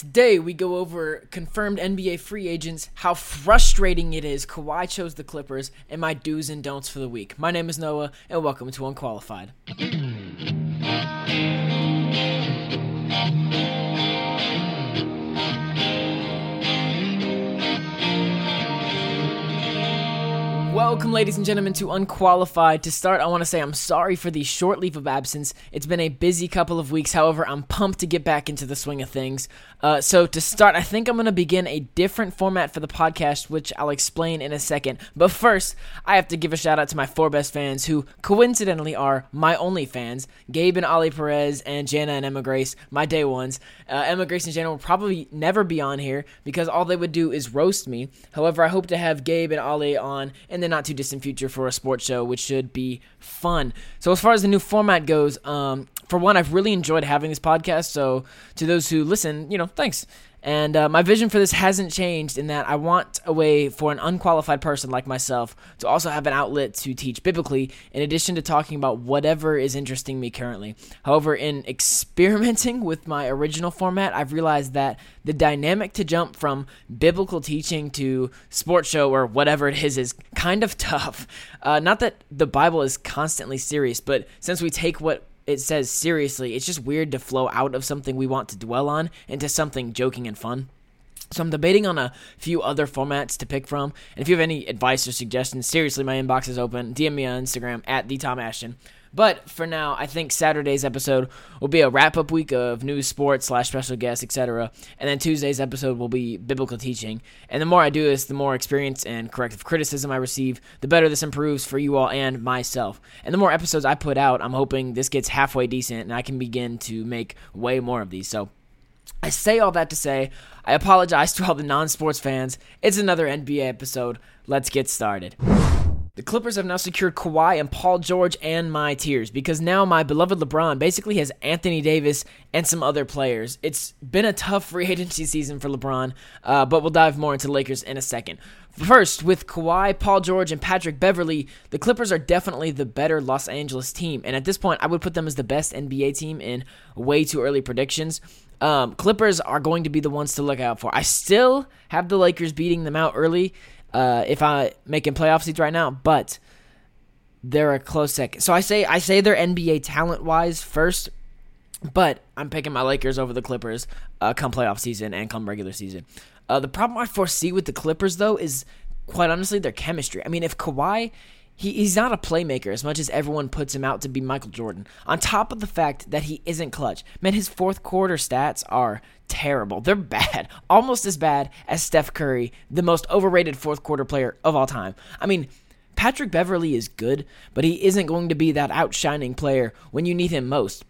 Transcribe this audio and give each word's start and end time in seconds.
Today 0.00 0.38
we 0.38 0.54
go 0.54 0.76
over 0.76 1.28
confirmed 1.30 1.76
NBA 1.78 2.20
free 2.20 2.48
agents, 2.48 2.88
how 2.94 3.12
frustrating 3.12 4.14
it 4.14 4.24
is 4.24 4.46
Kawhi 4.46 4.88
chose 4.88 5.16
the 5.16 5.22
Clippers, 5.22 5.70
and 5.90 6.00
my 6.00 6.14
do's 6.14 6.48
and 6.48 6.64
don'ts 6.64 6.88
for 6.88 7.00
the 7.00 7.08
week. 7.08 7.38
My 7.38 7.50
name 7.50 7.68
is 7.68 7.78
Noah, 7.78 8.10
and 8.30 8.42
welcome 8.42 8.70
to 8.70 8.86
Unqualified. 8.86 9.52
Welcome, 20.74 21.12
ladies 21.12 21.36
and 21.36 21.44
gentlemen, 21.44 21.72
to 21.74 21.90
Unqualified. 21.90 22.84
To 22.84 22.92
start, 22.92 23.20
I 23.20 23.26
want 23.26 23.40
to 23.40 23.44
say 23.44 23.58
I'm 23.58 23.74
sorry 23.74 24.14
for 24.14 24.30
the 24.30 24.44
short 24.44 24.78
leave 24.78 24.96
of 24.96 25.08
absence. 25.08 25.52
It's 25.72 25.84
been 25.84 25.98
a 25.98 26.08
busy 26.08 26.46
couple 26.46 26.78
of 26.78 26.92
weeks. 26.92 27.12
However, 27.12 27.46
I'm 27.46 27.64
pumped 27.64 27.98
to 28.00 28.06
get 28.06 28.22
back 28.22 28.48
into 28.48 28.66
the 28.66 28.76
swing 28.76 29.02
of 29.02 29.10
things. 29.10 29.48
Uh, 29.82 30.00
so, 30.00 30.26
to 30.28 30.40
start, 30.40 30.76
I 30.76 30.82
think 30.82 31.08
I'm 31.08 31.16
going 31.16 31.26
to 31.26 31.32
begin 31.32 31.66
a 31.66 31.80
different 31.80 32.34
format 32.34 32.72
for 32.72 32.78
the 32.78 32.86
podcast, 32.86 33.50
which 33.50 33.72
I'll 33.78 33.90
explain 33.90 34.40
in 34.40 34.52
a 34.52 34.60
second. 34.60 35.00
But 35.16 35.32
first, 35.32 35.74
I 36.06 36.14
have 36.14 36.28
to 36.28 36.36
give 36.36 36.52
a 36.52 36.56
shout 36.56 36.78
out 36.78 36.88
to 36.90 36.96
my 36.96 37.06
four 37.06 37.30
best 37.30 37.52
fans, 37.52 37.86
who 37.86 38.06
coincidentally 38.22 38.94
are 38.94 39.26
my 39.32 39.56
only 39.56 39.86
fans 39.86 40.28
Gabe 40.52 40.76
and 40.76 40.86
Ali 40.86 41.10
Perez, 41.10 41.62
and 41.62 41.88
Jana 41.88 42.12
and 42.12 42.24
Emma 42.24 42.42
Grace, 42.42 42.76
my 42.92 43.06
day 43.06 43.24
ones. 43.24 43.58
Uh, 43.88 44.04
Emma 44.06 44.24
Grace 44.24 44.44
and 44.44 44.54
Jana 44.54 44.70
will 44.70 44.78
probably 44.78 45.26
never 45.32 45.64
be 45.64 45.80
on 45.80 45.98
here 45.98 46.24
because 46.44 46.68
all 46.68 46.84
they 46.84 46.96
would 46.96 47.12
do 47.12 47.32
is 47.32 47.52
roast 47.52 47.88
me. 47.88 48.08
However, 48.32 48.62
I 48.62 48.68
hope 48.68 48.86
to 48.86 48.96
have 48.96 49.24
Gabe 49.24 49.50
and 49.50 49.60
Ali 49.60 49.96
on 49.96 50.32
in 50.48 50.59
the 50.60 50.68
not 50.68 50.84
too 50.84 50.94
distant 50.94 51.22
future 51.22 51.48
for 51.48 51.66
a 51.66 51.72
sports 51.72 52.04
show, 52.04 52.24
which 52.24 52.40
should 52.40 52.72
be 52.72 53.00
fun. 53.18 53.72
So, 53.98 54.12
as 54.12 54.20
far 54.20 54.32
as 54.32 54.42
the 54.42 54.48
new 54.48 54.58
format 54.58 55.06
goes, 55.06 55.44
um, 55.44 55.88
for 56.08 56.18
one, 56.18 56.36
I've 56.36 56.52
really 56.52 56.72
enjoyed 56.72 57.04
having 57.04 57.30
this 57.30 57.38
podcast. 57.38 57.86
So, 57.86 58.24
to 58.56 58.66
those 58.66 58.88
who 58.88 59.04
listen, 59.04 59.50
you 59.50 59.58
know, 59.58 59.66
thanks. 59.66 60.06
And 60.42 60.76
uh, 60.76 60.88
my 60.88 61.02
vision 61.02 61.28
for 61.28 61.38
this 61.38 61.52
hasn't 61.52 61.92
changed 61.92 62.38
in 62.38 62.46
that 62.46 62.68
I 62.68 62.76
want 62.76 63.20
a 63.26 63.32
way 63.32 63.68
for 63.68 63.92
an 63.92 63.98
unqualified 63.98 64.60
person 64.60 64.90
like 64.90 65.06
myself 65.06 65.54
to 65.78 65.88
also 65.88 66.10
have 66.10 66.26
an 66.26 66.32
outlet 66.32 66.74
to 66.74 66.94
teach 66.94 67.22
biblically, 67.22 67.70
in 67.92 68.02
addition 68.02 68.34
to 68.36 68.42
talking 68.42 68.76
about 68.76 68.98
whatever 68.98 69.58
is 69.58 69.74
interesting 69.74 70.18
me 70.18 70.30
currently. 70.30 70.76
However, 71.04 71.34
in 71.34 71.64
experimenting 71.68 72.82
with 72.82 73.06
my 73.06 73.28
original 73.28 73.70
format, 73.70 74.14
I've 74.14 74.32
realized 74.32 74.74
that 74.74 74.98
the 75.24 75.32
dynamic 75.32 75.92
to 75.94 76.04
jump 76.04 76.36
from 76.36 76.66
biblical 76.98 77.40
teaching 77.40 77.90
to 77.90 78.30
sports 78.48 78.88
show 78.88 79.10
or 79.10 79.26
whatever 79.26 79.68
it 79.68 79.82
is 79.82 79.98
is 79.98 80.14
kind 80.34 80.64
of 80.64 80.76
tough. 80.78 81.26
Uh, 81.62 81.80
not 81.80 82.00
that 82.00 82.24
the 82.30 82.46
Bible 82.46 82.82
is 82.82 82.96
constantly 82.96 83.58
serious, 83.58 84.00
but 84.00 84.26
since 84.40 84.62
we 84.62 84.70
take 84.70 85.00
what 85.00 85.26
it 85.50 85.60
says 85.60 85.90
seriously, 85.90 86.54
it's 86.54 86.66
just 86.66 86.84
weird 86.84 87.12
to 87.12 87.18
flow 87.18 87.48
out 87.50 87.74
of 87.74 87.84
something 87.84 88.16
we 88.16 88.26
want 88.26 88.48
to 88.50 88.56
dwell 88.56 88.88
on 88.88 89.10
into 89.28 89.48
something 89.48 89.92
joking 89.92 90.26
and 90.26 90.38
fun. 90.38 90.68
So 91.32 91.42
I'm 91.42 91.50
debating 91.50 91.86
on 91.86 91.96
a 91.96 92.12
few 92.38 92.60
other 92.60 92.86
formats 92.86 93.36
to 93.38 93.46
pick 93.46 93.66
from. 93.68 93.92
And 94.16 94.22
if 94.22 94.28
you 94.28 94.34
have 94.34 94.42
any 94.42 94.66
advice 94.66 95.06
or 95.06 95.12
suggestions, 95.12 95.66
seriously, 95.66 96.02
my 96.02 96.16
inbox 96.16 96.48
is 96.48 96.58
open. 96.58 96.92
DM 96.92 97.12
me 97.12 97.26
on 97.26 97.44
Instagram 97.44 97.82
at 97.86 98.08
the 98.08 98.16
Tom 98.16 98.40
Ashton. 98.40 98.76
But 99.12 99.50
for 99.50 99.66
now, 99.66 99.96
I 99.98 100.06
think 100.06 100.30
Saturday's 100.30 100.84
episode 100.84 101.28
will 101.60 101.68
be 101.68 101.80
a 101.80 101.90
wrap 101.90 102.16
up 102.16 102.30
week 102.30 102.52
of 102.52 102.84
news, 102.84 103.06
sports, 103.06 103.46
slash 103.46 103.68
special 103.68 103.96
guests, 103.96 104.22
etc. 104.22 104.70
And 104.98 105.08
then 105.08 105.18
Tuesday's 105.18 105.60
episode 105.60 105.98
will 105.98 106.08
be 106.08 106.36
biblical 106.36 106.78
teaching. 106.78 107.20
And 107.48 107.60
the 107.60 107.66
more 107.66 107.82
I 107.82 107.90
do 107.90 108.04
this, 108.04 108.26
the 108.26 108.34
more 108.34 108.54
experience 108.54 109.04
and 109.04 109.32
corrective 109.32 109.64
criticism 109.64 110.12
I 110.12 110.16
receive, 110.16 110.60
the 110.80 110.88
better 110.88 111.08
this 111.08 111.24
improves 111.24 111.64
for 111.64 111.78
you 111.78 111.96
all 111.96 112.08
and 112.08 112.42
myself. 112.42 113.00
And 113.24 113.34
the 113.34 113.38
more 113.38 113.52
episodes 113.52 113.84
I 113.84 113.96
put 113.96 114.16
out, 114.16 114.42
I'm 114.42 114.52
hoping 114.52 114.94
this 114.94 115.08
gets 115.08 115.28
halfway 115.28 115.66
decent 115.66 116.02
and 116.02 116.14
I 116.14 116.22
can 116.22 116.38
begin 116.38 116.78
to 116.78 117.04
make 117.04 117.34
way 117.52 117.80
more 117.80 118.02
of 118.02 118.10
these. 118.10 118.28
So 118.28 118.48
I 119.22 119.30
say 119.30 119.58
all 119.58 119.72
that 119.72 119.90
to 119.90 119.96
say, 119.96 120.30
I 120.64 120.74
apologize 120.74 121.32
to 121.34 121.44
all 121.44 121.54
the 121.54 121.62
non 121.62 121.88
sports 121.88 122.20
fans. 122.20 122.58
It's 122.80 122.98
another 122.98 123.26
NBA 123.26 123.68
episode. 123.68 124.18
Let's 124.46 124.70
get 124.70 124.88
started. 124.88 125.36
The 126.20 126.26
Clippers 126.26 126.56
have 126.56 126.66
now 126.66 126.76
secured 126.76 127.14
Kawhi 127.14 127.58
and 127.58 127.70
Paul 127.70 127.98
George 127.98 128.36
and 128.42 128.70
my 128.70 128.92
tears 128.92 129.30
because 129.30 129.62
now 129.62 129.86
my 129.86 130.02
beloved 130.02 130.38
LeBron 130.38 130.78
basically 130.78 131.16
has 131.16 131.32
Anthony 131.40 131.80
Davis 131.80 132.26
and 132.52 132.66
some 132.66 132.82
other 132.82 133.06
players. 133.06 133.56
It's 133.62 133.92
been 134.02 134.26
a 134.26 134.34
tough 134.34 134.66
free 134.66 134.84
agency 134.90 135.24
season 135.24 135.58
for 135.58 135.70
LeBron, 135.70 136.12
uh, 136.44 136.66
but 136.66 136.82
we'll 136.82 136.90
dive 136.90 137.16
more 137.16 137.32
into 137.32 137.50
Lakers 137.50 137.82
in 137.82 137.96
a 137.96 138.02
second. 138.02 138.38
First, 138.72 139.22
with 139.22 139.46
Kawhi, 139.46 139.98
Paul 139.98 140.20
George, 140.20 140.52
and 140.52 140.60
Patrick 140.60 141.00
Beverley, 141.00 141.48
the 141.70 141.78
Clippers 141.78 142.12
are 142.12 142.18
definitely 142.18 142.70
the 142.70 142.84
better 142.84 143.22
Los 143.22 143.48
Angeles 143.48 143.90
team, 143.90 144.20
and 144.22 144.36
at 144.36 144.44
this 144.44 144.58
point, 144.58 144.80
I 144.82 144.88
would 144.88 145.00
put 145.00 145.14
them 145.14 145.26
as 145.26 145.36
the 145.36 145.42
best 145.42 145.72
NBA 145.72 146.18
team 146.18 146.42
in 146.42 146.66
way 146.96 147.24
too 147.24 147.40
early 147.40 147.62
predictions. 147.62 148.20
Um, 148.60 148.94
Clippers 148.94 149.40
are 149.40 149.58
going 149.58 149.84
to 149.84 149.90
be 149.90 150.00
the 150.00 150.10
ones 150.10 150.34
to 150.34 150.42
look 150.42 150.60
out 150.60 150.80
for. 150.80 150.94
I 150.94 151.00
still 151.00 151.66
have 151.88 152.10
the 152.10 152.18
Lakers 152.18 152.52
beating 152.52 152.84
them 152.84 152.94
out 152.94 153.14
early 153.16 153.54
uh, 153.92 154.24
if 154.26 154.42
I 154.42 154.72
making 154.86 155.14
playoff 155.14 155.42
seats 155.42 155.58
right 155.58 155.72
now, 155.72 155.90
but 155.90 156.38
they're 157.42 157.74
a 157.74 157.80
close 157.80 158.12
second. 158.12 158.42
So 158.42 158.52
I 158.52 158.60
say 158.60 158.84
I 158.84 158.98
say 158.98 159.20
they're 159.20 159.36
NBA 159.36 159.80
talent 159.82 160.22
wise 160.22 160.62
first, 160.62 161.08
but 161.92 162.22
I'm 162.36 162.50
picking 162.50 162.72
my 162.72 162.82
Lakers 162.82 163.18
over 163.18 163.32
the 163.32 163.42
Clippers 163.42 163.86
uh, 164.20 164.34
come 164.34 164.52
playoff 164.52 164.78
season 164.78 165.14
and 165.14 165.30
come 165.30 165.48
regular 165.48 165.72
season. 165.72 166.04
Uh, 166.48 166.60
the 166.60 166.68
problem 166.68 166.98
I 166.98 167.06
foresee 167.06 167.52
with 167.52 167.64
the 167.64 167.72
Clippers 167.72 168.16
though 168.16 168.36
is 168.36 168.64
quite 169.06 169.30
honestly 169.30 169.58
their 169.58 169.72
chemistry. 169.72 170.24
I 170.24 170.28
mean, 170.28 170.42
if 170.42 170.56
Kawhi 170.56 171.10
he, 171.60 171.72
he's 171.72 171.94
not 171.94 172.10
a 172.10 172.16
playmaker 172.16 172.72
as 172.72 172.82
much 172.82 172.98
as 172.98 173.10
everyone 173.10 173.50
puts 173.50 173.74
him 173.74 173.84
out 173.84 174.00
to 174.00 174.08
be 174.08 174.22
Michael 174.22 174.48
Jordan. 174.48 174.86
On 175.06 175.18
top 175.18 175.52
of 175.52 175.60
the 175.60 175.66
fact 175.66 176.10
that 176.10 176.22
he 176.22 176.40
isn't 176.46 176.70
clutch, 176.70 177.04
man, 177.20 177.34
his 177.34 177.50
fourth 177.50 177.82
quarter 177.82 178.14
stats 178.14 178.64
are 178.70 179.02
terrible. 179.28 179.82
They're 179.82 179.94
bad, 179.94 180.48
almost 180.70 181.04
as 181.04 181.18
bad 181.18 181.50
as 181.68 181.82
Steph 181.82 182.14
Curry, 182.14 182.50
the 182.70 182.82
most 182.82 183.06
overrated 183.10 183.58
fourth 183.58 183.82
quarter 183.82 184.06
player 184.06 184.38
of 184.42 184.56
all 184.56 184.66
time. 184.66 184.94
I 185.20 185.26
mean, 185.26 185.48
Patrick 185.96 186.30
Beverley 186.30 186.74
is 186.74 186.88
good, 186.88 187.26
but 187.52 187.64
he 187.64 187.84
isn't 187.84 188.06
going 188.06 188.30
to 188.30 188.34
be 188.34 188.52
that 188.52 188.70
outshining 188.70 189.34
player 189.34 189.74
when 189.90 190.06
you 190.06 190.14
need 190.14 190.30
him 190.30 190.48
most 190.48 190.82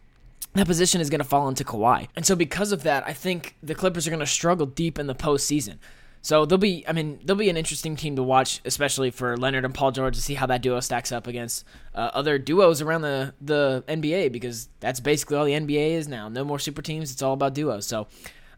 that 0.55 0.67
position 0.67 1.01
is 1.01 1.11
going 1.11 1.21
to 1.21 1.25
fall 1.25 1.49
into 1.49 1.63
Kawhi. 1.63 2.09
And 2.17 2.27
so 2.27 2.35
because 2.35 2.73
of 2.73 2.83
that, 2.83 3.07
I 3.07 3.13
think 3.13 3.55
the 3.63 3.75
Clippers 3.75 4.09
are 4.09 4.11
going 4.11 4.19
to 4.19 4.27
struggle 4.27 4.67
deep 4.67 4.99
in 4.99 5.07
the 5.07 5.15
postseason. 5.15 5.79
So 6.23 6.45
they'll 6.45 6.59
be, 6.59 6.85
I 6.87 6.93
mean, 6.93 7.19
they'll 7.25 7.37
be 7.37 7.49
an 7.49 7.57
interesting 7.57 7.97
team 7.97 8.17
to 8.17 8.23
watch, 8.23 8.61
especially 8.65 9.11
for 9.11 9.37
Leonard 9.37 9.65
and 9.65 9.75
Paul 9.75 9.91
George 9.91 10.17
to 10.17 10.23
see 10.23 10.35
how 10.35 10.47
that 10.47 10.63
duo 10.63 10.81
stacks 10.81 11.13
up 11.13 11.27
against 11.27 11.65
uh, 11.95 12.11
other 12.13 12.39
duos 12.39 12.83
around 12.83 13.03
the 13.03 13.35
the 13.41 13.85
NBA 13.89 14.33
because 14.33 14.69
that's 14.81 15.01
basically 15.01 15.37
all 15.37 15.45
the 15.45 15.53
NBA 15.53 15.93
is 15.93 16.09
now. 16.09 16.29
No 16.29 16.45
more 16.45 16.59
super 16.59 16.83
teams; 16.83 17.13
it's 17.13 17.23
all 17.23 17.35
about 17.35 17.55
duos. 17.55 17.87
So. 17.87 18.07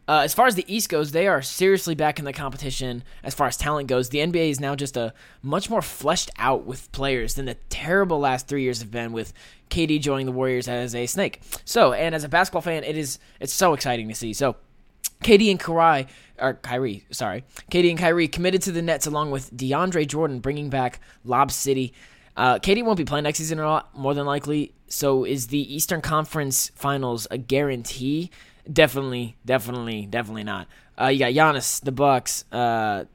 Uh, 0.05 0.19
as 0.25 0.33
far 0.33 0.47
as 0.47 0.55
the 0.55 0.65
East 0.67 0.89
goes, 0.89 1.13
they 1.13 1.27
are 1.27 1.41
seriously 1.41 1.95
back 1.95 2.19
in 2.19 2.25
the 2.25 2.33
competition 2.33 3.05
as 3.23 3.33
far 3.33 3.47
as 3.47 3.55
talent 3.55 3.87
goes. 3.87 4.09
The 4.09 4.17
NBA 4.17 4.49
is 4.49 4.59
now 4.59 4.75
just 4.75 4.97
a 4.97 5.13
much 5.41 5.69
more 5.69 5.81
fleshed 5.81 6.29
out 6.37 6.65
with 6.65 6.91
players 6.91 7.35
than 7.35 7.45
the 7.45 7.55
terrible 7.69 8.19
last 8.19 8.49
three 8.49 8.63
years 8.63 8.81
have 8.81 8.91
been 8.91 9.13
with 9.13 9.31
KD 9.69 10.01
joining 10.01 10.25
the 10.25 10.33
Warriors 10.33 10.67
as 10.67 10.93
a 10.93 11.05
snake. 11.05 11.41
So, 11.63 11.93
and 11.93 12.13
as 12.13 12.25
a 12.25 12.29
basketball 12.29 12.61
fan, 12.61 12.83
it 12.83 12.97
is 12.97 13.17
it's 13.39 13.53
so 13.53 13.73
exciting 13.73 14.09
to 14.09 14.13
see. 14.13 14.33
So, 14.33 14.57
KD 15.23 15.51
and 15.51 15.59
Kyrie, 15.59 16.07
or 16.39 16.55
Kyrie, 16.55 17.05
sorry, 17.11 17.43
KD 17.71 17.91
and 17.91 17.99
Kyrie 17.99 18.27
committed 18.27 18.61
to 18.63 18.71
the 18.71 18.81
Nets 18.81 19.07
along 19.07 19.31
with 19.31 19.55
DeAndre 19.55 20.07
Jordan, 20.07 20.39
bringing 20.39 20.69
back 20.69 20.99
Lob 21.23 21.51
City. 21.51 21.93
Uh, 22.35 22.59
KD 22.59 22.83
won't 22.83 22.97
be 22.97 23.05
playing 23.05 23.23
next 23.23 23.39
season 23.39 23.59
at 23.59 23.65
all, 23.65 23.83
more 23.95 24.13
than 24.13 24.25
likely. 24.25 24.73
So 24.87 25.23
is 25.23 25.47
the 25.47 25.73
Eastern 25.73 26.01
Conference 26.01 26.71
Finals 26.75 27.27
a 27.31 27.37
guarantee? 27.37 28.31
Definitely, 28.71 29.35
definitely, 29.45 30.05
definitely 30.05 30.43
not. 30.43 30.67
Uh, 30.99 31.07
you 31.07 31.19
got 31.19 31.33
Giannis, 31.33 31.81
the 31.81 31.91
Bucks. 31.91 32.45
Uh, 32.51 33.05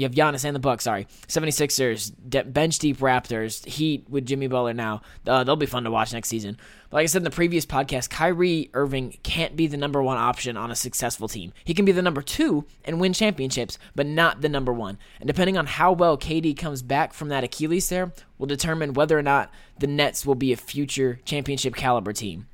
you 0.00 0.06
have 0.06 0.14
Giannis 0.14 0.46
and 0.46 0.56
the 0.56 0.60
Bucks. 0.60 0.84
Sorry, 0.84 1.06
76ers, 1.28 2.12
de- 2.26 2.44
bench 2.44 2.78
deep 2.78 2.98
Raptors, 2.98 3.66
Heat 3.66 4.06
with 4.08 4.24
Jimmy 4.24 4.46
Butler. 4.46 4.72
Now 4.72 5.02
uh, 5.26 5.44
they'll 5.44 5.56
be 5.56 5.66
fun 5.66 5.84
to 5.84 5.90
watch 5.90 6.14
next 6.14 6.28
season. 6.28 6.56
But 6.88 6.96
like 6.96 7.02
I 7.04 7.06
said 7.06 7.20
in 7.20 7.24
the 7.24 7.30
previous 7.30 7.66
podcast, 7.66 8.08
Kyrie 8.08 8.70
Irving 8.72 9.18
can't 9.22 9.56
be 9.56 9.66
the 9.66 9.76
number 9.76 10.02
one 10.02 10.16
option 10.16 10.56
on 10.56 10.70
a 10.70 10.76
successful 10.76 11.28
team. 11.28 11.52
He 11.64 11.74
can 11.74 11.84
be 11.84 11.92
the 11.92 12.00
number 12.00 12.22
two 12.22 12.64
and 12.84 12.98
win 12.98 13.12
championships, 13.12 13.78
but 13.94 14.06
not 14.06 14.40
the 14.40 14.48
number 14.48 14.72
one. 14.72 14.96
And 15.20 15.26
depending 15.26 15.58
on 15.58 15.66
how 15.66 15.92
well 15.92 16.16
KD 16.16 16.56
comes 16.56 16.80
back 16.80 17.12
from 17.12 17.28
that 17.28 17.44
Achilles 17.44 17.86
tear, 17.86 18.12
will 18.38 18.46
determine 18.46 18.94
whether 18.94 19.18
or 19.18 19.22
not 19.22 19.52
the 19.78 19.86
Nets 19.86 20.24
will 20.24 20.34
be 20.34 20.52
a 20.52 20.56
future 20.56 21.20
championship 21.26 21.76
caliber 21.76 22.14
team. 22.14 22.46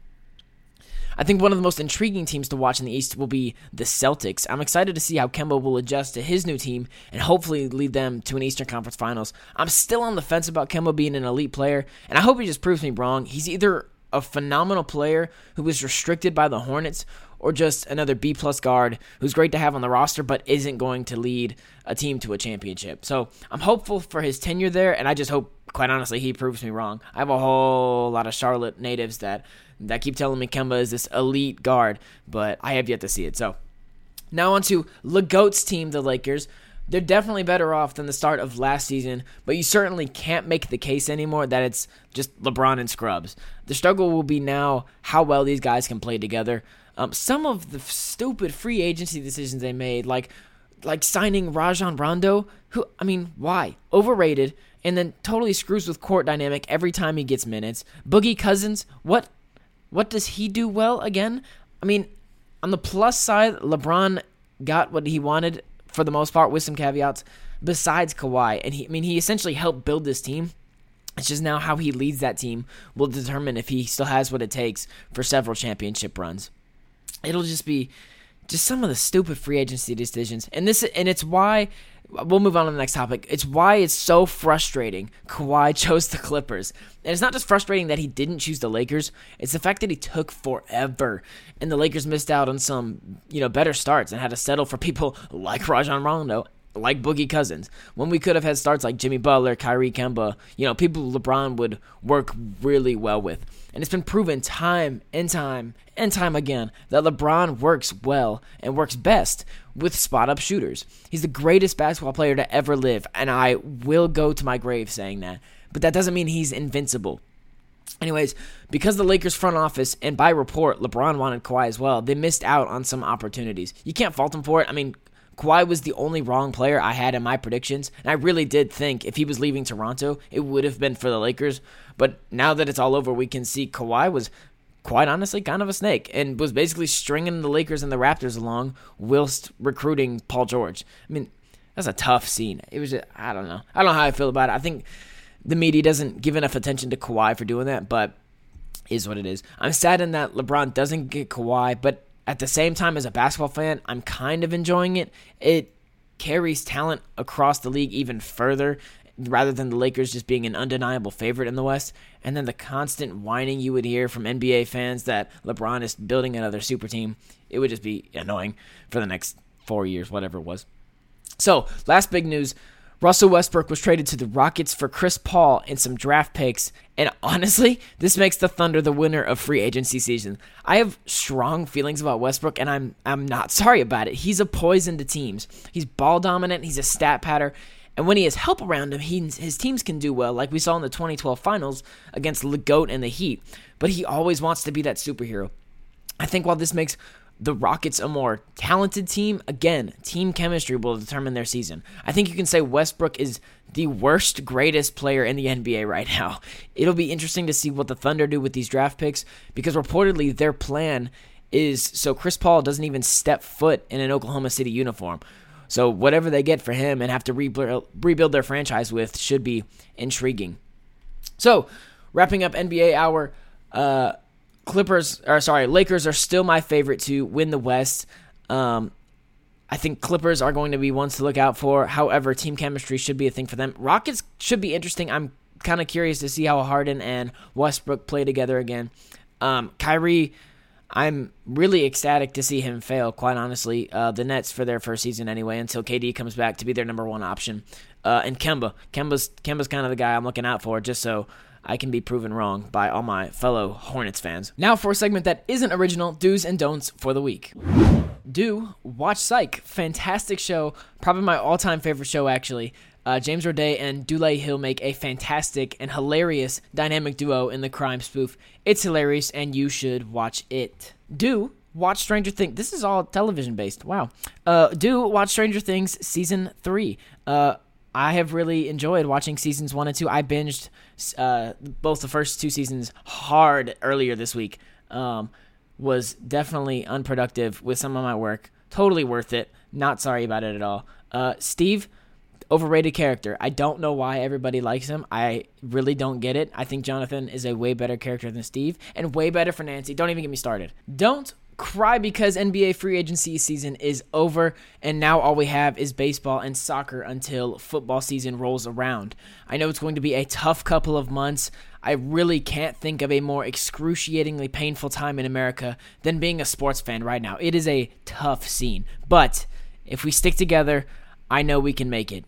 I 1.16 1.24
think 1.24 1.40
one 1.40 1.52
of 1.52 1.58
the 1.58 1.62
most 1.62 1.80
intriguing 1.80 2.26
teams 2.26 2.48
to 2.50 2.56
watch 2.56 2.80
in 2.80 2.86
the 2.86 2.92
East 2.92 3.16
will 3.16 3.26
be 3.26 3.54
the 3.72 3.84
Celtics. 3.84 4.46
I'm 4.50 4.60
excited 4.60 4.94
to 4.94 5.00
see 5.00 5.16
how 5.16 5.28
Kemba 5.28 5.60
will 5.60 5.76
adjust 5.76 6.14
to 6.14 6.22
his 6.22 6.46
new 6.46 6.58
team 6.58 6.88
and 7.12 7.22
hopefully 7.22 7.68
lead 7.68 7.92
them 7.92 8.20
to 8.22 8.36
an 8.36 8.42
Eastern 8.42 8.66
Conference 8.66 8.96
Finals. 8.96 9.32
I'm 9.54 9.68
still 9.68 10.02
on 10.02 10.16
the 10.16 10.22
fence 10.22 10.48
about 10.48 10.68
Kemba 10.68 10.94
being 10.94 11.14
an 11.14 11.24
elite 11.24 11.52
player, 11.52 11.86
and 12.08 12.18
I 12.18 12.22
hope 12.22 12.38
he 12.40 12.46
just 12.46 12.60
proves 12.60 12.82
me 12.82 12.90
wrong. 12.90 13.24
He's 13.24 13.48
either 13.48 13.88
a 14.12 14.20
phenomenal 14.20 14.84
player 14.84 15.30
who 15.56 15.62
was 15.62 15.82
restricted 15.82 16.34
by 16.34 16.48
the 16.48 16.60
Hornets 16.60 17.04
or 17.38 17.52
just 17.52 17.86
another 17.86 18.14
B 18.14 18.34
plus 18.34 18.60
guard 18.60 18.98
who's 19.20 19.34
great 19.34 19.52
to 19.52 19.58
have 19.58 19.74
on 19.74 19.80
the 19.82 19.90
roster 19.90 20.22
but 20.22 20.42
isn't 20.46 20.78
going 20.78 21.04
to 21.06 21.18
lead 21.18 21.56
a 21.84 21.94
team 21.94 22.18
to 22.20 22.32
a 22.32 22.38
championship. 22.38 23.04
So 23.04 23.28
I'm 23.50 23.60
hopeful 23.60 24.00
for 24.00 24.22
his 24.22 24.38
tenure 24.38 24.70
there, 24.70 24.96
and 24.96 25.06
I 25.06 25.14
just 25.14 25.30
hope, 25.30 25.52
quite 25.72 25.90
honestly, 25.90 26.18
he 26.18 26.32
proves 26.32 26.62
me 26.62 26.70
wrong. 26.70 27.00
I 27.14 27.18
have 27.18 27.30
a 27.30 27.38
whole 27.38 28.10
lot 28.10 28.26
of 28.26 28.34
Charlotte 28.34 28.80
natives 28.80 29.18
that 29.18 29.44
that 29.80 30.00
keep 30.00 30.16
telling 30.16 30.38
me 30.38 30.46
Kemba 30.46 30.80
is 30.80 30.90
this 30.90 31.06
elite 31.08 31.62
guard, 31.62 31.98
but 32.26 32.58
I 32.62 32.74
have 32.74 32.88
yet 32.88 33.00
to 33.00 33.08
see 33.08 33.26
it. 33.26 33.36
So 33.36 33.56
Now 34.32 34.54
on 34.54 34.62
to 34.62 34.86
LeGoat's 35.02 35.64
team, 35.64 35.90
the 35.90 36.00
Lakers. 36.00 36.48
They're 36.88 37.00
definitely 37.00 37.42
better 37.42 37.74
off 37.74 37.94
than 37.94 38.06
the 38.06 38.12
start 38.12 38.38
of 38.38 38.60
last 38.60 38.86
season, 38.86 39.24
but 39.44 39.56
you 39.56 39.64
certainly 39.64 40.06
can't 40.06 40.46
make 40.46 40.68
the 40.68 40.78
case 40.78 41.08
anymore 41.08 41.46
that 41.48 41.64
it's 41.64 41.88
just 42.14 42.40
LeBron 42.40 42.78
and 42.78 42.88
Scrubs. 42.88 43.34
The 43.66 43.74
struggle 43.74 44.12
will 44.12 44.22
be 44.22 44.38
now 44.38 44.86
how 45.02 45.24
well 45.24 45.42
these 45.42 45.58
guys 45.58 45.88
can 45.88 45.98
play 45.98 46.16
together. 46.16 46.62
Um, 46.96 47.12
some 47.12 47.44
of 47.44 47.72
the 47.72 47.80
stupid 47.80 48.54
free 48.54 48.82
agency 48.82 49.20
decisions 49.20 49.62
they 49.62 49.72
made, 49.72 50.06
like 50.06 50.30
like 50.84 51.02
signing 51.02 51.52
Rajon 51.52 51.96
Rondo, 51.96 52.46
who 52.70 52.86
I 52.98 53.04
mean, 53.04 53.32
why? 53.36 53.76
Overrated, 53.92 54.54
and 54.84 54.96
then 54.96 55.12
totally 55.22 55.52
screws 55.52 55.88
with 55.88 56.00
court 56.00 56.26
dynamic 56.26 56.64
every 56.68 56.92
time 56.92 57.16
he 57.16 57.24
gets 57.24 57.46
minutes. 57.46 57.84
Boogie 58.08 58.38
Cousins, 58.38 58.86
what 59.02 59.28
what 59.90 60.10
does 60.10 60.26
he 60.26 60.48
do 60.48 60.68
well 60.68 61.00
again? 61.00 61.42
I 61.82 61.86
mean, 61.86 62.08
on 62.62 62.70
the 62.70 62.78
plus 62.78 63.18
side, 63.18 63.56
LeBron 63.56 64.22
got 64.64 64.92
what 64.92 65.06
he 65.06 65.18
wanted 65.18 65.62
for 65.86 66.04
the 66.04 66.10
most 66.10 66.32
part 66.32 66.50
with 66.50 66.62
some 66.62 66.76
caveats 66.76 67.24
besides 67.62 68.14
Kawhi. 68.14 68.60
And 68.64 68.74
he 68.74 68.86
I 68.86 68.88
mean 68.88 69.02
he 69.02 69.16
essentially 69.16 69.54
helped 69.54 69.84
build 69.84 70.04
this 70.04 70.20
team. 70.20 70.50
It's 71.16 71.28
just 71.28 71.42
now 71.42 71.58
how 71.58 71.76
he 71.76 71.92
leads 71.92 72.20
that 72.20 72.36
team 72.36 72.66
will 72.94 73.06
determine 73.06 73.56
if 73.56 73.70
he 73.70 73.84
still 73.84 74.06
has 74.06 74.30
what 74.30 74.42
it 74.42 74.50
takes 74.50 74.86
for 75.12 75.22
several 75.22 75.54
championship 75.54 76.18
runs. 76.18 76.50
It'll 77.24 77.42
just 77.42 77.64
be 77.64 77.88
just 78.48 78.64
some 78.64 78.82
of 78.84 78.90
the 78.90 78.94
stupid 78.94 79.38
free 79.38 79.58
agency 79.58 79.94
decisions. 79.94 80.48
And 80.52 80.68
this 80.68 80.82
and 80.82 81.08
it's 81.08 81.24
why 81.24 81.68
we'll 82.08 82.40
move 82.40 82.56
on 82.56 82.66
to 82.66 82.72
the 82.72 82.78
next 82.78 82.92
topic. 82.92 83.26
It's 83.28 83.44
why 83.44 83.76
it's 83.76 83.94
so 83.94 84.26
frustrating 84.26 85.10
Kawhi 85.26 85.74
chose 85.76 86.08
the 86.08 86.18
Clippers. 86.18 86.72
And 87.04 87.12
it's 87.12 87.20
not 87.20 87.32
just 87.32 87.46
frustrating 87.46 87.86
that 87.88 87.98
he 87.98 88.06
didn't 88.06 88.40
choose 88.40 88.60
the 88.60 88.70
Lakers, 88.70 89.12
it's 89.38 89.52
the 89.52 89.58
fact 89.58 89.80
that 89.80 89.90
he 89.90 89.96
took 89.96 90.30
forever. 90.30 91.22
And 91.60 91.70
the 91.70 91.76
Lakers 91.76 92.06
missed 92.06 92.30
out 92.30 92.48
on 92.48 92.58
some, 92.58 93.18
you 93.28 93.40
know, 93.40 93.48
better 93.48 93.72
starts 93.72 94.12
and 94.12 94.20
had 94.20 94.30
to 94.30 94.36
settle 94.36 94.66
for 94.66 94.76
people 94.76 95.16
like 95.30 95.68
Rajon 95.68 96.02
Rondo 96.02 96.46
like 96.76 97.02
Boogie 97.02 97.28
Cousins. 97.28 97.70
When 97.94 98.10
we 98.10 98.18
could 98.18 98.36
have 98.36 98.44
had 98.44 98.58
starts 98.58 98.84
like 98.84 98.96
Jimmy 98.96 99.18
Butler, 99.18 99.56
Kyrie 99.56 99.90
Kemba, 99.90 100.36
you 100.56 100.66
know, 100.66 100.74
people 100.74 101.10
LeBron 101.12 101.56
would 101.56 101.78
work 102.02 102.34
really 102.62 102.96
well 102.96 103.20
with. 103.20 103.44
And 103.74 103.82
it's 103.82 103.90
been 103.90 104.02
proven 104.02 104.40
time 104.40 105.02
and 105.12 105.28
time 105.28 105.74
and 105.96 106.10
time 106.10 106.34
again 106.34 106.70
that 106.88 107.04
LeBron 107.04 107.58
works 107.58 107.92
well 108.02 108.42
and 108.60 108.76
works 108.76 108.96
best 108.96 109.44
with 109.74 109.94
spot 109.94 110.28
up 110.28 110.38
shooters. 110.38 110.86
He's 111.10 111.22
the 111.22 111.28
greatest 111.28 111.76
basketball 111.76 112.12
player 112.12 112.34
to 112.36 112.54
ever 112.54 112.76
live, 112.76 113.06
and 113.14 113.30
I 113.30 113.56
will 113.56 114.08
go 114.08 114.32
to 114.32 114.44
my 114.44 114.58
grave 114.58 114.90
saying 114.90 115.20
that. 115.20 115.40
But 115.72 115.82
that 115.82 115.92
doesn't 115.92 116.14
mean 116.14 116.26
he's 116.26 116.52
invincible. 116.52 117.20
Anyways, 118.00 118.34
because 118.70 118.96
the 118.96 119.04
Lakers 119.04 119.34
front 119.34 119.56
office 119.56 119.96
and 120.02 120.16
by 120.16 120.30
report 120.30 120.80
LeBron 120.80 121.16
wanted 121.16 121.42
Kawhi 121.42 121.68
as 121.68 121.78
well, 121.78 122.02
they 122.02 122.14
missed 122.14 122.44
out 122.44 122.68
on 122.68 122.84
some 122.84 123.02
opportunities. 123.02 123.72
You 123.84 123.92
can't 123.92 124.14
fault 124.14 124.34
him 124.34 124.42
for 124.42 124.60
it. 124.60 124.68
I 124.68 124.72
mean, 124.72 124.94
Kawhi 125.36 125.66
was 125.66 125.82
the 125.82 125.92
only 125.92 126.22
wrong 126.22 126.52
player 126.52 126.80
I 126.80 126.92
had 126.92 127.14
in 127.14 127.22
my 127.22 127.36
predictions, 127.36 127.90
and 128.02 128.10
I 128.10 128.14
really 128.14 128.44
did 128.44 128.72
think 128.72 129.04
if 129.04 129.16
he 129.16 129.24
was 129.24 129.38
leaving 129.38 129.64
Toronto, 129.64 130.18
it 130.30 130.40
would 130.40 130.64
have 130.64 130.80
been 130.80 130.94
for 130.94 131.10
the 131.10 131.20
Lakers. 131.20 131.60
But 131.98 132.20
now 132.30 132.54
that 132.54 132.68
it's 132.68 132.78
all 132.78 132.94
over, 132.94 133.12
we 133.12 133.26
can 133.26 133.44
see 133.44 133.66
Kawhi 133.66 134.10
was 134.10 134.30
quite 134.82 135.08
honestly 135.08 135.40
kind 135.40 135.62
of 135.62 135.68
a 135.68 135.72
snake 135.72 136.10
and 136.14 136.38
was 136.38 136.52
basically 136.52 136.86
stringing 136.86 137.42
the 137.42 137.48
Lakers 137.48 137.82
and 137.82 137.90
the 137.90 137.96
Raptors 137.96 138.38
along 138.38 138.76
whilst 138.98 139.50
recruiting 139.58 140.20
Paul 140.28 140.46
George. 140.46 140.84
I 141.08 141.12
mean, 141.12 141.30
that's 141.74 141.88
a 141.88 141.92
tough 141.92 142.26
scene. 142.28 142.60
It 142.70 142.78
was 142.78 142.92
just, 142.92 143.04
I 143.14 143.32
don't 143.32 143.48
know. 143.48 143.60
I 143.74 143.82
don't 143.82 143.92
know 143.92 143.98
how 143.98 144.04
I 144.04 144.12
feel 144.12 144.28
about 144.28 144.48
it. 144.48 144.52
I 144.52 144.58
think 144.58 144.84
the 145.44 145.56
media 145.56 145.82
doesn't 145.82 146.22
give 146.22 146.36
enough 146.36 146.54
attention 146.54 146.90
to 146.90 146.96
Kawhi 146.96 147.36
for 147.36 147.44
doing 147.44 147.66
that, 147.66 147.88
but 147.88 148.16
is 148.88 149.08
what 149.08 149.18
it 149.18 149.26
is. 149.26 149.42
I'm 149.58 149.72
saddened 149.72 150.14
that 150.14 150.34
LeBron 150.34 150.72
doesn't 150.72 151.08
get 151.08 151.28
Kawhi, 151.28 151.80
but 151.80 152.05
at 152.26 152.38
the 152.38 152.46
same 152.46 152.74
time, 152.74 152.96
as 152.96 153.04
a 153.04 153.10
basketball 153.10 153.48
fan, 153.48 153.80
I'm 153.86 154.02
kind 154.02 154.42
of 154.42 154.52
enjoying 154.52 154.96
it. 154.96 155.12
It 155.40 155.74
carries 156.18 156.64
talent 156.64 157.02
across 157.16 157.60
the 157.60 157.70
league 157.70 157.92
even 157.92 158.20
further 158.20 158.78
rather 159.18 159.52
than 159.52 159.70
the 159.70 159.76
Lakers 159.76 160.12
just 160.12 160.26
being 160.26 160.44
an 160.44 160.56
undeniable 160.56 161.10
favorite 161.10 161.48
in 161.48 161.54
the 161.54 161.62
West. 161.62 161.92
And 162.22 162.36
then 162.36 162.44
the 162.44 162.52
constant 162.52 163.16
whining 163.16 163.60
you 163.60 163.72
would 163.72 163.84
hear 163.84 164.08
from 164.08 164.24
NBA 164.24 164.66
fans 164.66 165.04
that 165.04 165.30
LeBron 165.44 165.82
is 165.82 165.94
building 165.94 166.36
another 166.36 166.60
super 166.60 166.88
team. 166.88 167.16
It 167.48 167.58
would 167.58 167.70
just 167.70 167.82
be 167.82 168.10
annoying 168.12 168.56
for 168.90 169.00
the 169.00 169.06
next 169.06 169.38
four 169.64 169.86
years, 169.86 170.10
whatever 170.10 170.38
it 170.38 170.42
was. 170.42 170.66
So, 171.38 171.66
last 171.86 172.10
big 172.10 172.26
news 172.26 172.54
Russell 173.00 173.28
Westbrook 173.28 173.68
was 173.68 173.80
traded 173.80 174.06
to 174.06 174.16
the 174.16 174.26
Rockets 174.26 174.72
for 174.72 174.88
Chris 174.88 175.18
Paul 175.18 175.62
and 175.68 175.78
some 175.78 175.96
draft 175.96 176.32
picks, 176.32 176.72
and 176.96 177.10
honestly, 177.22 177.78
this 177.98 178.16
makes 178.16 178.36
the 178.36 178.48
Thunder 178.48 178.80
the 178.80 178.92
winner 178.92 179.22
of 179.22 179.38
free 179.38 179.60
agency 179.60 179.98
season. 179.98 180.38
I 180.64 180.76
have 180.76 180.98
strong 181.04 181.66
feelings 181.66 182.00
about 182.00 182.20
Westbrook, 182.20 182.58
and 182.58 182.70
I'm 182.70 182.94
I'm 183.04 183.26
not 183.26 183.50
sorry 183.50 183.80
about 183.80 184.08
it. 184.08 184.14
He's 184.14 184.40
a 184.40 184.46
poison 184.46 184.96
to 184.98 185.04
teams. 185.04 185.46
He's 185.72 185.84
ball 185.84 186.20
dominant. 186.20 186.64
He's 186.64 186.78
a 186.78 186.82
stat 186.82 187.20
patter. 187.22 187.52
And 187.98 188.06
when 188.06 188.18
he 188.18 188.24
has 188.24 188.34
help 188.34 188.60
around 188.60 188.92
him, 188.92 189.00
he, 189.00 189.20
his 189.20 189.56
teams 189.56 189.82
can 189.82 189.98
do 189.98 190.12
well, 190.12 190.34
like 190.34 190.52
we 190.52 190.58
saw 190.58 190.76
in 190.76 190.82
the 190.82 190.90
2012 190.90 191.40
finals 191.40 191.82
against 192.12 192.42
the 192.42 192.58
Goat 192.58 192.90
and 192.90 193.02
the 193.02 193.08
Heat. 193.08 193.42
But 193.78 193.90
he 193.90 194.04
always 194.04 194.42
wants 194.42 194.62
to 194.64 194.72
be 194.72 194.82
that 194.82 194.96
superhero. 194.96 195.48
I 196.20 196.26
think 196.26 196.44
while 196.44 196.56
this 196.56 196.74
makes 196.74 196.98
the 197.38 197.54
Rockets 197.54 198.00
a 198.00 198.08
more 198.08 198.40
talented 198.54 199.08
team, 199.08 199.42
again, 199.46 199.92
team 200.02 200.32
chemistry 200.32 200.76
will 200.76 200.96
determine 200.96 201.34
their 201.34 201.44
season. 201.44 201.82
I 202.04 202.12
think 202.12 202.28
you 202.28 202.34
can 202.34 202.46
say 202.46 202.60
Westbrook 202.60 203.20
is 203.20 203.40
the 203.74 203.86
worst, 203.86 204.44
greatest 204.44 204.96
player 204.96 205.24
in 205.24 205.36
the 205.36 205.46
NBA 205.46 205.86
right 205.86 206.08
now. 206.08 206.40
It'll 206.74 206.94
be 206.94 207.12
interesting 207.12 207.46
to 207.46 207.52
see 207.52 207.70
what 207.70 207.88
the 207.88 207.94
Thunder 207.94 208.26
do 208.26 208.40
with 208.40 208.54
these 208.54 208.68
draft 208.68 208.98
picks 208.98 209.24
because 209.54 209.76
reportedly 209.76 210.34
their 210.34 210.52
plan 210.52 211.10
is 211.52 211.82
so 211.82 212.14
Chris 212.14 212.36
Paul 212.36 212.62
doesn't 212.62 212.84
even 212.84 213.02
step 213.02 213.42
foot 213.42 213.84
in 213.90 214.00
an 214.00 214.10
Oklahoma 214.10 214.50
City 214.50 214.70
uniform. 214.70 215.20
So 215.68 215.90
whatever 215.90 216.30
they 216.30 216.42
get 216.42 216.62
for 216.62 216.72
him 216.72 217.02
and 217.02 217.10
have 217.10 217.24
to 217.24 217.32
rebuild, 217.32 218.32
their 218.32 218.42
franchise 218.42 218.92
with 218.92 219.18
should 219.18 219.42
be 219.42 219.64
intriguing. 219.96 220.58
So 221.38 221.68
wrapping 222.12 222.44
up 222.44 222.52
NBA 222.52 222.94
hour, 222.94 223.32
uh, 223.72 224.12
Clippers 224.66 225.22
or 225.26 225.40
sorry, 225.40 225.66
Lakers 225.66 226.06
are 226.06 226.12
still 226.12 226.44
my 226.44 226.60
favorite 226.60 227.00
to 227.00 227.24
win 227.24 227.50
the 227.50 227.58
West. 227.58 228.06
Um, 228.50 228.92
I 229.70 229.78
think 229.78 230.00
Clippers 230.00 230.42
are 230.42 230.52
going 230.52 230.72
to 230.72 230.78
be 230.78 230.90
ones 230.90 231.16
to 231.16 231.24
look 231.24 231.38
out 231.38 231.56
for. 231.56 231.86
However, 231.86 232.34
team 232.34 232.56
chemistry 232.56 232.98
should 232.98 233.16
be 233.16 233.26
a 233.26 233.30
thing 233.30 233.46
for 233.46 233.56
them. 233.56 233.74
Rockets 233.78 234.22
should 234.38 234.60
be 234.60 234.74
interesting. 234.74 235.10
I'm 235.10 235.32
kind 235.60 235.80
of 235.80 235.86
curious 235.86 236.18
to 236.20 236.28
see 236.28 236.44
how 236.44 236.62
Harden 236.62 237.00
and 237.00 237.32
Westbrook 237.54 238.06
play 238.06 238.24
together 238.24 238.58
again. 238.58 238.90
Um, 239.40 239.72
Kyrie 239.78 240.34
I'm 240.90 241.32
really 241.44 241.84
ecstatic 241.84 242.34
to 242.34 242.42
see 242.42 242.60
him 242.60 242.80
fail, 242.80 243.10
quite 243.10 243.36
honestly. 243.36 243.90
Uh, 243.90 244.12
the 244.12 244.24
Nets 244.24 244.52
for 244.52 244.64
their 244.64 244.78
first 244.78 245.02
season 245.02 245.28
anyway, 245.28 245.58
until 245.58 245.82
KD 245.82 246.14
comes 246.14 246.36
back 246.36 246.58
to 246.58 246.64
be 246.64 246.72
their 246.72 246.84
number 246.84 247.04
one 247.04 247.22
option. 247.22 247.64
Uh, 248.04 248.22
and 248.24 248.38
Kemba. 248.38 248.74
Kemba's, 248.92 249.30
Kemba's 249.42 249.68
kind 249.68 249.84
of 249.84 249.90
the 249.90 249.96
guy 249.96 250.14
I'm 250.14 250.24
looking 250.24 250.46
out 250.46 250.62
for, 250.62 250.80
just 250.80 251.02
so 251.02 251.26
I 251.66 251.76
can 251.76 251.90
be 251.90 252.00
proven 252.00 252.32
wrong 252.32 252.68
by 252.70 252.88
all 252.88 253.02
my 253.02 253.28
fellow 253.28 253.72
Hornets 253.72 254.20
fans. 254.20 254.52
Now 254.56 254.76
for 254.76 254.92
a 254.92 254.94
segment 254.94 255.24
that 255.24 255.44
isn't 255.48 255.72
original 255.72 256.12
do's 256.12 256.44
and 256.44 256.58
don'ts 256.58 256.90
for 256.96 257.12
the 257.12 257.20
week. 257.20 257.52
Do 258.30 258.74
watch 258.82 259.18
Psych. 259.18 259.60
Fantastic 259.62 260.38
show. 260.38 260.74
Probably 261.00 261.22
my 261.22 261.36
all 261.36 261.58
time 261.58 261.80
favorite 261.80 262.06
show, 262.06 262.28
actually. 262.28 262.72
Uh, 263.04 263.20
James 263.20 263.44
Roday 263.44 263.80
and 263.80 264.06
Dulé 264.06 264.38
Hill 264.38 264.58
make 264.58 264.82
a 264.82 264.92
fantastic 264.92 265.76
and 265.78 265.92
hilarious 265.92 266.60
dynamic 266.74 267.16
duo 267.16 267.50
in 267.50 267.60
the 267.60 267.68
crime 267.68 268.00
spoof. 268.00 268.36
It's 268.64 268.82
hilarious, 268.82 269.30
and 269.30 269.54
you 269.54 269.68
should 269.68 270.10
watch 270.10 270.44
it. 270.50 270.92
Do 271.14 271.52
watch 271.72 271.98
Stranger 271.98 272.32
Things. 272.32 272.56
This 272.56 272.72
is 272.72 272.82
all 272.82 273.04
television 273.04 273.54
based. 273.54 273.84
Wow. 273.84 274.08
Uh, 274.44 274.68
do 274.68 275.02
watch 275.02 275.28
Stranger 275.28 275.60
Things 275.60 276.04
season 276.04 276.50
three. 276.62 276.98
Uh, 277.28 277.56
I 277.96 278.12
have 278.12 278.34
really 278.34 278.68
enjoyed 278.68 279.06
watching 279.06 279.38
seasons 279.38 279.72
one 279.72 279.88
and 279.88 279.96
two. 279.96 280.06
I 280.06 280.20
binged 280.20 280.68
uh, 281.16 281.54
both 281.80 282.02
the 282.02 282.08
first 282.08 282.42
two 282.42 282.50
seasons 282.50 282.92
hard 283.06 283.74
earlier 283.80 284.14
this 284.14 284.34
week. 284.34 284.58
Um, 284.90 285.30
was 285.78 286.12
definitely 286.12 286.84
unproductive 286.84 287.62
with 287.62 287.78
some 287.78 287.96
of 287.96 288.04
my 288.04 288.14
work. 288.14 288.52
Totally 288.68 289.02
worth 289.02 289.32
it. 289.32 289.50
Not 289.72 290.02
sorry 290.02 290.24
about 290.24 290.44
it 290.44 290.54
at 290.54 290.60
all. 290.60 290.86
Uh, 291.10 291.34
Steve 291.38 291.88
overrated 292.50 292.92
character. 292.92 293.38
I 293.40 293.48
don't 293.48 293.80
know 293.80 293.94
why 293.94 294.20
everybody 294.20 294.60
likes 294.60 294.88
him. 294.88 295.06
I 295.10 295.44
really 295.62 295.94
don't 295.94 296.20
get 296.20 296.36
it. 296.36 296.52
I 296.54 296.64
think 296.64 296.84
Jonathan 296.84 297.30
is 297.30 297.46
a 297.46 297.54
way 297.54 297.72
better 297.72 297.96
character 297.96 298.30
than 298.30 298.42
Steve 298.42 298.76
and 298.94 299.14
way 299.14 299.30
better 299.30 299.52
for 299.52 299.62
Nancy. 299.62 299.94
Don't 299.94 300.10
even 300.10 300.22
get 300.22 300.30
me 300.30 300.36
started. 300.36 300.74
Don't 300.94 301.32
cry 301.56 301.98
because 301.98 302.36
NBA 302.36 302.76
free 302.76 302.98
agency 302.98 303.38
season 303.38 303.76
is 303.76 304.04
over 304.12 304.54
and 304.82 305.00
now 305.00 305.20
all 305.20 305.34
we 305.34 305.46
have 305.46 305.78
is 305.78 305.92
baseball 305.92 306.40
and 306.40 306.56
soccer 306.56 307.00
until 307.00 307.58
football 307.58 308.00
season 308.00 308.38
rolls 308.38 308.66
around. 308.66 309.16
I 309.48 309.56
know 309.56 309.68
it's 309.68 309.78
going 309.78 309.94
to 309.94 310.00
be 310.00 310.14
a 310.14 310.24
tough 310.24 310.64
couple 310.64 310.96
of 310.96 311.10
months. 311.10 311.50
I 311.82 311.92
really 311.92 312.40
can't 312.40 312.76
think 312.76 313.00
of 313.00 313.10
a 313.12 313.20
more 313.20 313.44
excruciatingly 313.44 314.48
painful 314.48 314.90
time 314.90 315.18
in 315.18 315.26
America 315.26 315.76
than 316.02 316.18
being 316.18 316.40
a 316.40 316.44
sports 316.44 316.80
fan 316.80 317.04
right 317.04 317.22
now. 317.22 317.36
It 317.40 317.54
is 317.54 317.68
a 317.68 317.90
tough 318.04 318.46
scene. 318.46 318.84
But 319.08 319.46
if 319.84 320.04
we 320.04 320.10
stick 320.10 320.34
together, 320.34 320.86
I 321.30 321.42
know 321.42 321.60
we 321.60 321.72
can 321.72 321.88
make 321.88 322.12
it. 322.12 322.24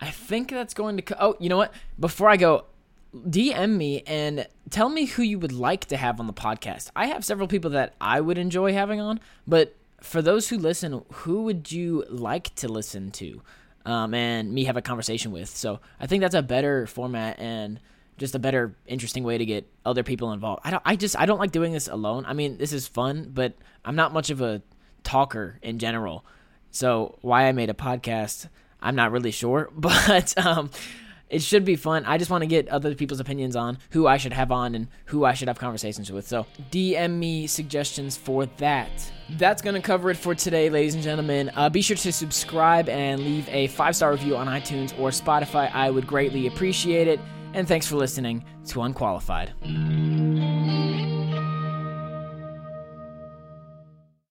I 0.00 0.10
think 0.10 0.50
that's 0.50 0.74
going 0.74 0.96
to. 0.96 1.02
Co- 1.02 1.16
oh, 1.18 1.36
you 1.40 1.48
know 1.48 1.56
what? 1.56 1.72
Before 1.98 2.28
I 2.28 2.36
go, 2.36 2.66
DM 3.14 3.76
me 3.76 4.02
and 4.06 4.46
tell 4.70 4.88
me 4.88 5.06
who 5.06 5.22
you 5.22 5.38
would 5.38 5.52
like 5.52 5.86
to 5.86 5.96
have 5.96 6.20
on 6.20 6.26
the 6.26 6.32
podcast. 6.32 6.90
I 6.94 7.06
have 7.06 7.24
several 7.24 7.48
people 7.48 7.70
that 7.70 7.94
I 8.00 8.20
would 8.20 8.38
enjoy 8.38 8.72
having 8.72 9.00
on, 9.00 9.20
but 9.46 9.74
for 10.00 10.22
those 10.22 10.48
who 10.48 10.58
listen, 10.58 11.04
who 11.12 11.42
would 11.44 11.72
you 11.72 12.04
like 12.08 12.54
to 12.56 12.68
listen 12.68 13.10
to? 13.12 13.42
Um, 13.86 14.12
and 14.12 14.52
me 14.52 14.64
have 14.64 14.76
a 14.76 14.82
conversation 14.82 15.32
with. 15.32 15.48
So 15.48 15.80
I 15.98 16.06
think 16.06 16.20
that's 16.20 16.34
a 16.34 16.42
better 16.42 16.86
format 16.86 17.38
and 17.40 17.80
just 18.18 18.34
a 18.34 18.38
better, 18.38 18.76
interesting 18.86 19.24
way 19.24 19.38
to 19.38 19.46
get 19.46 19.66
other 19.86 20.02
people 20.02 20.32
involved. 20.32 20.60
I 20.64 20.70
don't, 20.70 20.82
I 20.84 20.96
just, 20.96 21.18
I 21.18 21.24
don't 21.24 21.38
like 21.38 21.52
doing 21.52 21.72
this 21.72 21.88
alone. 21.88 22.24
I 22.26 22.34
mean, 22.34 22.58
this 22.58 22.72
is 22.72 22.86
fun, 22.86 23.30
but 23.32 23.54
I'm 23.84 23.96
not 23.96 24.12
much 24.12 24.28
of 24.30 24.40
a 24.42 24.60
talker 25.04 25.58
in 25.62 25.78
general. 25.78 26.24
So 26.70 27.18
why 27.22 27.44
I 27.44 27.52
made 27.52 27.70
a 27.70 27.74
podcast, 27.74 28.48
I'm 28.82 28.94
not 28.94 29.12
really 29.12 29.30
sure, 29.30 29.70
but 29.74 30.36
um, 30.36 30.70
it 31.30 31.42
should 31.42 31.64
be 31.64 31.76
fun. 31.76 32.04
I 32.04 32.18
just 32.18 32.30
want 32.30 32.42
to 32.42 32.46
get 32.46 32.68
other 32.68 32.94
people's 32.94 33.20
opinions 33.20 33.56
on 33.56 33.78
who 33.90 34.06
I 34.06 34.16
should 34.16 34.32
have 34.32 34.50
on 34.50 34.74
and 34.74 34.88
who 35.06 35.24
I 35.24 35.34
should 35.34 35.48
have 35.48 35.58
conversations 35.58 36.10
with. 36.10 36.26
So 36.26 36.46
DM 36.70 37.18
me 37.18 37.46
suggestions 37.46 38.16
for 38.16 38.46
that. 38.58 38.90
That's 39.30 39.60
going 39.60 39.74
to 39.74 39.82
cover 39.82 40.10
it 40.10 40.16
for 40.16 40.34
today, 40.34 40.70
ladies 40.70 40.94
and 40.94 41.02
gentlemen. 41.02 41.50
Uh, 41.54 41.68
be 41.68 41.82
sure 41.82 41.96
to 41.96 42.12
subscribe 42.12 42.88
and 42.88 43.20
leave 43.20 43.48
a 43.50 43.66
five 43.68 43.94
star 43.94 44.12
review 44.12 44.36
on 44.36 44.46
iTunes 44.46 44.98
or 44.98 45.10
Spotify. 45.10 45.72
I 45.74 45.90
would 45.90 46.06
greatly 46.06 46.46
appreciate 46.46 47.08
it. 47.08 47.20
And 47.54 47.66
thanks 47.66 47.86
for 47.86 47.96
listening 47.96 48.44
to 48.66 48.82
Unqualified. 48.82 49.52